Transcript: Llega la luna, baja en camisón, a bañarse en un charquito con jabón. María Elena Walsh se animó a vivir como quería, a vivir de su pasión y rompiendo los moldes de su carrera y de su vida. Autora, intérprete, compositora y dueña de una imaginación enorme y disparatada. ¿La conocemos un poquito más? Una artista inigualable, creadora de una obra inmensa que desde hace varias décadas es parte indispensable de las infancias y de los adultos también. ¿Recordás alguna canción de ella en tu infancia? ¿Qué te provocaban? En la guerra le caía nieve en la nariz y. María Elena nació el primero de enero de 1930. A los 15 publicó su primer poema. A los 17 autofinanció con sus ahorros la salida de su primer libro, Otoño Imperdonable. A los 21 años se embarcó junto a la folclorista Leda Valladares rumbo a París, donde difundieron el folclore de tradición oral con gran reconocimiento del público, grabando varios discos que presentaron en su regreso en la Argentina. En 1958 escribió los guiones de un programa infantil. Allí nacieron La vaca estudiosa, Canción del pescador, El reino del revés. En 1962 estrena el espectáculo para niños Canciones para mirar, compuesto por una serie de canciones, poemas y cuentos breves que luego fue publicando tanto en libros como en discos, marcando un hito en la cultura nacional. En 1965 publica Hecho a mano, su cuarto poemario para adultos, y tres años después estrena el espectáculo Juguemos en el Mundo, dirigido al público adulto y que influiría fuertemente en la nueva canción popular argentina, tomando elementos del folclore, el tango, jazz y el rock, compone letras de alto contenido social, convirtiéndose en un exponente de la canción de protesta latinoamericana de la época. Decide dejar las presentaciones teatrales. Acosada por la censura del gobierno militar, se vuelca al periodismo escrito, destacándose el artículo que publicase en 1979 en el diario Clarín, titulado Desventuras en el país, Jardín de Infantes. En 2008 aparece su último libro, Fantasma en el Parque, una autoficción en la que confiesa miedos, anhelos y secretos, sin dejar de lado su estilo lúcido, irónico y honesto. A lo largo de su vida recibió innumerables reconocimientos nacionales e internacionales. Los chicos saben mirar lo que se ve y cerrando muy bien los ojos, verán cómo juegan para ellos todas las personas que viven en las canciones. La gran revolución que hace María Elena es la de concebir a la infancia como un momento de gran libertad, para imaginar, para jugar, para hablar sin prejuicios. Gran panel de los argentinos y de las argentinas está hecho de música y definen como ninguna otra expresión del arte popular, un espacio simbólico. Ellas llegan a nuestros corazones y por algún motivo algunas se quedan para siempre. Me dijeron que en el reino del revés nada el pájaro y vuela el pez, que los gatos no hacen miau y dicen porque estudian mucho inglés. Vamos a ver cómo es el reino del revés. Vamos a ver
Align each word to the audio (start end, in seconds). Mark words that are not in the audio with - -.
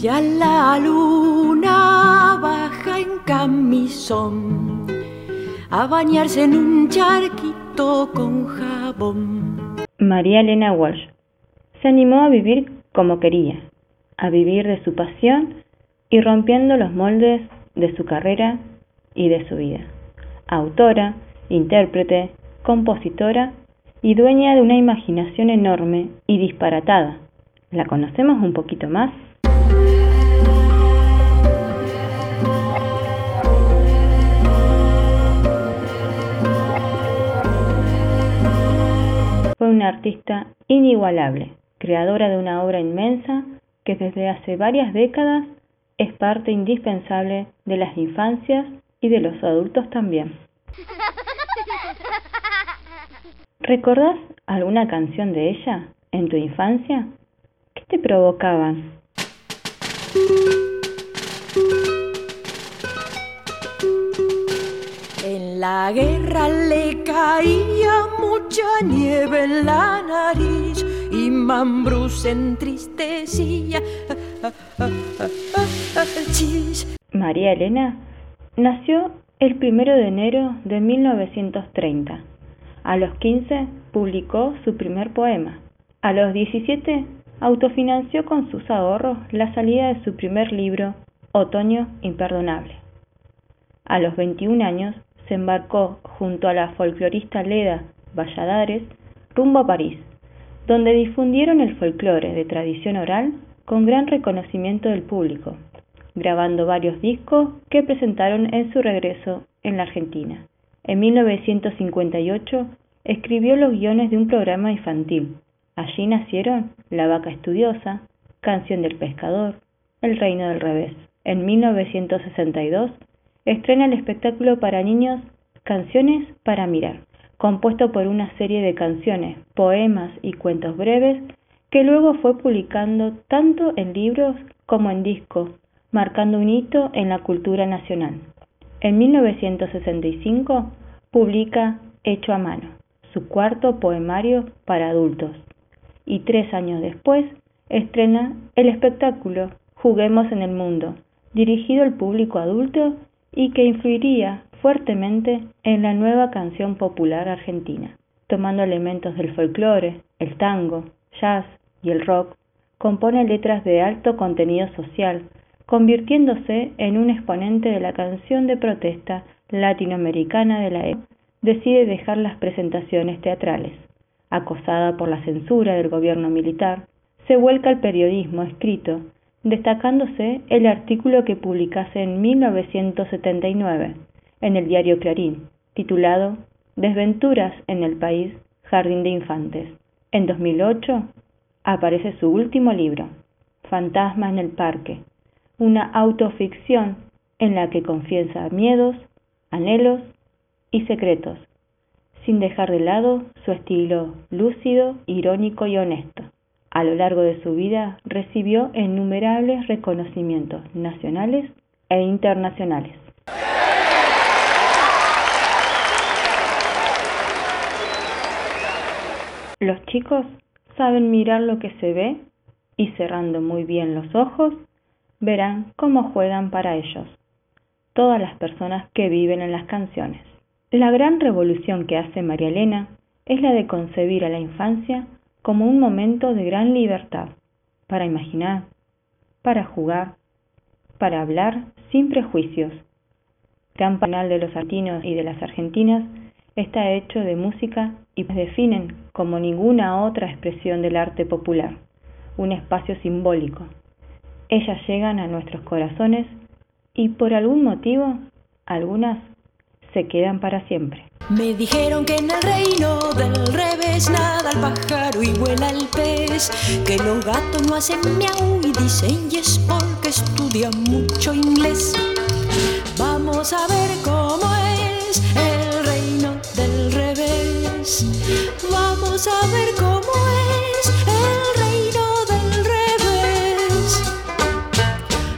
Llega 0.00 0.20
la 0.20 0.78
luna, 0.78 2.38
baja 2.40 3.00
en 3.00 3.18
camisón, 3.26 4.86
a 5.70 5.88
bañarse 5.88 6.44
en 6.44 6.54
un 6.54 6.88
charquito 6.88 8.08
con 8.14 8.46
jabón. 8.46 9.74
María 9.98 10.38
Elena 10.42 10.72
Walsh 10.72 11.08
se 11.82 11.88
animó 11.88 12.20
a 12.20 12.28
vivir 12.28 12.70
como 12.92 13.18
quería, 13.18 13.60
a 14.16 14.30
vivir 14.30 14.68
de 14.68 14.84
su 14.84 14.94
pasión 14.94 15.64
y 16.10 16.20
rompiendo 16.20 16.76
los 16.76 16.92
moldes 16.92 17.42
de 17.74 17.96
su 17.96 18.04
carrera 18.04 18.60
y 19.16 19.28
de 19.28 19.48
su 19.48 19.56
vida. 19.56 19.80
Autora, 20.46 21.16
intérprete, 21.48 22.30
compositora 22.62 23.52
y 24.00 24.14
dueña 24.14 24.54
de 24.54 24.62
una 24.62 24.76
imaginación 24.76 25.50
enorme 25.50 26.10
y 26.28 26.38
disparatada. 26.38 27.18
¿La 27.72 27.84
conocemos 27.86 28.40
un 28.40 28.52
poquito 28.52 28.88
más? 28.88 29.10
Una 39.68 39.88
artista 39.88 40.46
inigualable, 40.66 41.52
creadora 41.76 42.30
de 42.30 42.38
una 42.38 42.64
obra 42.64 42.80
inmensa 42.80 43.44
que 43.84 43.96
desde 43.96 44.30
hace 44.30 44.56
varias 44.56 44.94
décadas 44.94 45.44
es 45.98 46.10
parte 46.14 46.50
indispensable 46.50 47.48
de 47.66 47.76
las 47.76 47.94
infancias 47.98 48.64
y 49.02 49.10
de 49.10 49.20
los 49.20 49.44
adultos 49.44 49.90
también. 49.90 50.38
¿Recordás 53.60 54.16
alguna 54.46 54.88
canción 54.88 55.34
de 55.34 55.50
ella 55.50 55.88
en 56.12 56.30
tu 56.30 56.36
infancia? 56.36 57.06
¿Qué 57.74 57.84
te 57.88 57.98
provocaban? 57.98 58.92
En 65.26 65.60
la 65.60 65.92
guerra 65.92 66.48
le 66.48 67.04
caía 67.04 68.08
nieve 68.84 69.44
en 69.44 69.66
la 69.66 70.02
nariz 70.02 70.84
y. 71.12 71.30
María 77.12 77.52
Elena 77.52 77.96
nació 78.56 79.12
el 79.38 79.56
primero 79.56 79.94
de 79.94 80.08
enero 80.08 80.56
de 80.64 80.80
1930. 80.80 82.20
A 82.84 82.96
los 82.96 83.14
15 83.18 83.66
publicó 83.92 84.54
su 84.64 84.76
primer 84.76 85.12
poema. 85.12 85.58
A 86.02 86.12
los 86.12 86.32
17 86.32 87.06
autofinanció 87.40 88.24
con 88.24 88.50
sus 88.50 88.68
ahorros 88.70 89.18
la 89.30 89.54
salida 89.54 89.88
de 89.88 90.04
su 90.04 90.16
primer 90.16 90.52
libro, 90.52 90.94
Otoño 91.32 91.88
Imperdonable. 92.02 92.74
A 93.84 93.98
los 93.98 94.16
21 94.16 94.64
años 94.64 94.94
se 95.28 95.34
embarcó 95.34 96.00
junto 96.02 96.48
a 96.48 96.54
la 96.54 96.70
folclorista 96.70 97.42
Leda 97.42 97.84
Valladares 98.14 98.82
rumbo 99.34 99.60
a 99.60 99.66
París, 99.66 99.98
donde 100.66 100.92
difundieron 100.92 101.60
el 101.60 101.76
folclore 101.76 102.34
de 102.34 102.44
tradición 102.44 102.96
oral 102.96 103.32
con 103.64 103.86
gran 103.86 104.06
reconocimiento 104.06 104.88
del 104.88 105.02
público, 105.02 105.56
grabando 106.14 106.66
varios 106.66 107.00
discos 107.00 107.50
que 107.70 107.82
presentaron 107.82 108.52
en 108.54 108.72
su 108.72 108.82
regreso 108.82 109.44
en 109.62 109.76
la 109.76 109.84
Argentina. 109.84 110.46
En 110.84 111.00
1958 111.00 112.66
escribió 113.04 113.56
los 113.56 113.72
guiones 113.72 114.10
de 114.10 114.16
un 114.16 114.28
programa 114.28 114.72
infantil. 114.72 115.36
Allí 115.76 116.06
nacieron 116.06 116.72
La 116.90 117.06
vaca 117.06 117.30
estudiosa, 117.30 118.02
Canción 118.40 118.82
del 118.82 118.96
pescador, 118.96 119.56
El 120.02 120.18
reino 120.18 120.48
del 120.48 120.60
revés. 120.60 120.92
En 121.24 121.44
1962 121.44 122.90
estrena 123.44 123.86
el 123.86 123.92
espectáculo 123.92 124.60
para 124.60 124.82
niños 124.82 125.20
Canciones 125.62 126.26
para 126.44 126.66
mirar, 126.66 127.00
compuesto 127.38 127.92
por 127.92 128.06
una 128.06 128.36
serie 128.36 128.60
de 128.60 128.74
canciones, 128.74 129.38
poemas 129.54 130.10
y 130.22 130.34
cuentos 130.34 130.76
breves 130.76 131.22
que 131.70 131.84
luego 131.84 132.14
fue 132.14 132.36
publicando 132.36 133.12
tanto 133.28 133.72
en 133.76 133.92
libros 133.92 134.36
como 134.66 134.90
en 134.90 135.02
discos, 135.02 135.50
marcando 135.92 136.38
un 136.38 136.48
hito 136.48 136.90
en 136.92 137.08
la 137.08 137.20
cultura 137.20 137.64
nacional. 137.66 138.20
En 138.80 138.98
1965 138.98 140.70
publica 141.10 141.80
Hecho 142.04 142.32
a 142.32 142.38
mano, 142.38 142.70
su 143.12 143.28
cuarto 143.28 143.80
poemario 143.80 144.46
para 144.64 144.88
adultos, 144.88 145.32
y 146.06 146.20
tres 146.20 146.52
años 146.54 146.80
después 146.80 147.24
estrena 147.68 148.34
el 148.56 148.68
espectáculo 148.68 149.50
Juguemos 149.74 150.30
en 150.32 150.42
el 150.42 150.52
Mundo, 150.52 150.94
dirigido 151.34 151.84
al 151.84 151.94
público 151.94 152.38
adulto 152.38 152.96
y 153.38 153.52
que 153.52 153.62
influiría 153.62 154.42
fuertemente 154.60 155.44
en 155.62 155.82
la 155.82 155.94
nueva 155.94 156.32
canción 156.32 156.74
popular 156.74 157.28
argentina, 157.28 157.96
tomando 158.26 158.64
elementos 158.64 159.16
del 159.16 159.32
folclore, 159.32 160.00
el 160.18 160.36
tango, 160.38 160.86
jazz 161.20 161.44
y 161.80 161.90
el 161.90 162.04
rock, 162.04 162.34
compone 162.78 163.22
letras 163.28 163.62
de 163.62 163.80
alto 163.80 164.16
contenido 164.16 164.66
social, 164.74 165.22
convirtiéndose 165.66 166.72
en 166.78 166.98
un 166.98 167.10
exponente 167.10 167.68
de 167.68 167.78
la 167.78 167.92
canción 167.92 168.48
de 168.48 168.56
protesta 168.56 169.22
latinoamericana 169.50 170.58
de 170.58 170.70
la 170.72 170.88
época. 170.88 171.14
Decide 171.40 171.86
dejar 171.86 172.18
las 172.18 172.36
presentaciones 172.38 173.20
teatrales. 173.20 173.74
Acosada 174.30 174.96
por 174.96 175.08
la 175.08 175.22
censura 175.24 175.74
del 175.74 175.90
gobierno 175.90 176.28
militar, 176.28 176.86
se 177.28 177.36
vuelca 177.36 177.68
al 177.68 177.78
periodismo 177.78 178.42
escrito, 178.42 179.00
destacándose 179.42 180.40
el 180.48 180.66
artículo 180.66 181.24
que 181.24 181.36
publicase 181.36 182.02
en 182.02 182.20
1979 182.20 183.94
en 184.40 184.56
el 184.56 184.68
diario 184.68 184.98
Clarín, 184.98 185.48
titulado 185.74 186.36
Desventuras 186.76 187.54
en 187.66 187.82
el 187.82 187.96
país, 187.96 188.32
Jardín 188.64 189.02
de 189.02 189.10
Infantes. 189.10 189.68
En 190.12 190.26
2008 190.26 191.02
aparece 191.64 192.16
su 192.18 192.28
último 192.30 192.72
libro, 192.72 193.08
Fantasma 193.68 194.28
en 194.28 194.38
el 194.38 194.48
Parque, 194.50 195.00
una 195.58 195.82
autoficción 195.92 196.96
en 197.38 197.54
la 197.54 197.68
que 197.70 197.82
confiesa 197.82 198.48
miedos, 198.50 198.96
anhelos 199.50 200.00
y 200.70 200.86
secretos, 200.86 201.38
sin 202.24 202.40
dejar 202.40 202.70
de 202.70 202.80
lado 202.80 203.24
su 203.44 203.52
estilo 203.52 204.14
lúcido, 204.30 204.96
irónico 205.06 205.66
y 205.66 205.78
honesto. 205.78 206.27
A 206.70 206.84
lo 206.84 206.94
largo 206.94 207.22
de 207.22 207.42
su 207.42 207.54
vida 207.54 207.98
recibió 208.04 208.70
innumerables 208.74 209.66
reconocimientos 209.66 210.62
nacionales 210.74 211.50
e 211.88 212.00
internacionales. 212.02 212.94
Los 219.60 219.84
chicos 219.86 220.24
saben 220.76 221.10
mirar 221.10 221.40
lo 221.40 221.58
que 221.58 221.70
se 221.80 221.92
ve 221.92 222.16
y 222.76 222.88
cerrando 222.92 223.40
muy 223.40 223.64
bien 223.64 223.94
los 223.94 224.14
ojos, 224.14 224.54
verán 225.20 225.72
cómo 225.76 226.12
juegan 226.12 226.50
para 226.50 226.76
ellos 226.76 227.06
todas 227.92 228.20
las 228.20 228.36
personas 228.38 228.88
que 228.94 229.08
viven 229.08 229.42
en 229.42 229.50
las 229.50 229.64
canciones. 229.64 230.22
La 230.70 230.92
gran 230.92 231.18
revolución 231.18 231.88
que 231.88 231.96
hace 231.96 232.22
María 232.22 232.46
Elena 232.48 232.86
es 233.26 233.42
la 233.42 233.52
de 233.52 233.66
concebir 233.66 234.24
a 234.24 234.28
la 234.28 234.38
infancia 234.38 235.08
como 235.42 235.66
un 235.66 235.80
momento 235.80 236.34
de 236.34 236.44
gran 236.44 236.74
libertad, 236.74 237.28
para 237.86 238.04
imaginar, 238.04 238.64
para 239.42 239.64
jugar, 239.64 240.14
para 240.98 241.22
hablar 241.22 241.64
sin 241.90 242.08
prejuicios. 242.10 242.72
Gran 243.74 243.98
panel 243.98 244.28
de 244.28 244.38
los 244.38 244.54
argentinos 244.56 245.04
y 245.04 245.14
de 245.14 245.24
las 245.24 245.42
argentinas 245.42 246.04
está 246.56 246.90
hecho 246.90 247.20
de 247.20 247.36
música 247.36 247.94
y 248.14 248.24
definen 248.24 248.96
como 249.12 249.38
ninguna 249.38 250.04
otra 250.04 250.30
expresión 250.30 250.82
del 250.82 250.96
arte 250.96 251.24
popular, 251.24 251.76
un 252.36 252.52
espacio 252.52 252.96
simbólico. 253.02 253.66
Ellas 254.48 254.80
llegan 254.88 255.20
a 255.20 255.28
nuestros 255.28 255.62
corazones 255.62 256.26
y 256.94 257.10
por 257.10 257.32
algún 257.32 257.62
motivo 257.62 258.18
algunas 258.66 259.18
se 259.92 260.08
quedan 260.08 260.40
para 260.40 260.66
siempre. 260.66 261.07
Me 261.30 261.52
dijeron 261.52 262.06
que 262.06 262.16
en 262.16 262.30
el 262.30 262.40
reino 262.40 262.98
del 263.12 263.52
revés 263.52 264.08
nada 264.08 264.50
el 264.50 264.60
pájaro 264.60 265.22
y 265.22 265.30
vuela 265.34 265.68
el 265.68 265.86
pez, 265.88 266.50
que 266.86 266.96
los 266.96 267.22
gatos 267.22 267.62
no 267.66 267.74
hacen 267.74 268.00
miau 268.16 268.60
y 268.62 268.72
dicen 268.72 269.28
porque 269.66 270.08
estudian 270.08 270.72
mucho 270.84 271.34
inglés. 271.34 271.92
Vamos 272.96 273.52
a 273.52 273.66
ver 273.66 273.90
cómo 274.02 274.50
es 274.54 275.20
el 275.36 275.84
reino 275.84 276.40
del 276.56 276.92
revés. 276.92 278.06
Vamos 278.70 279.28
a 279.28 279.46
ver 279.48 279.67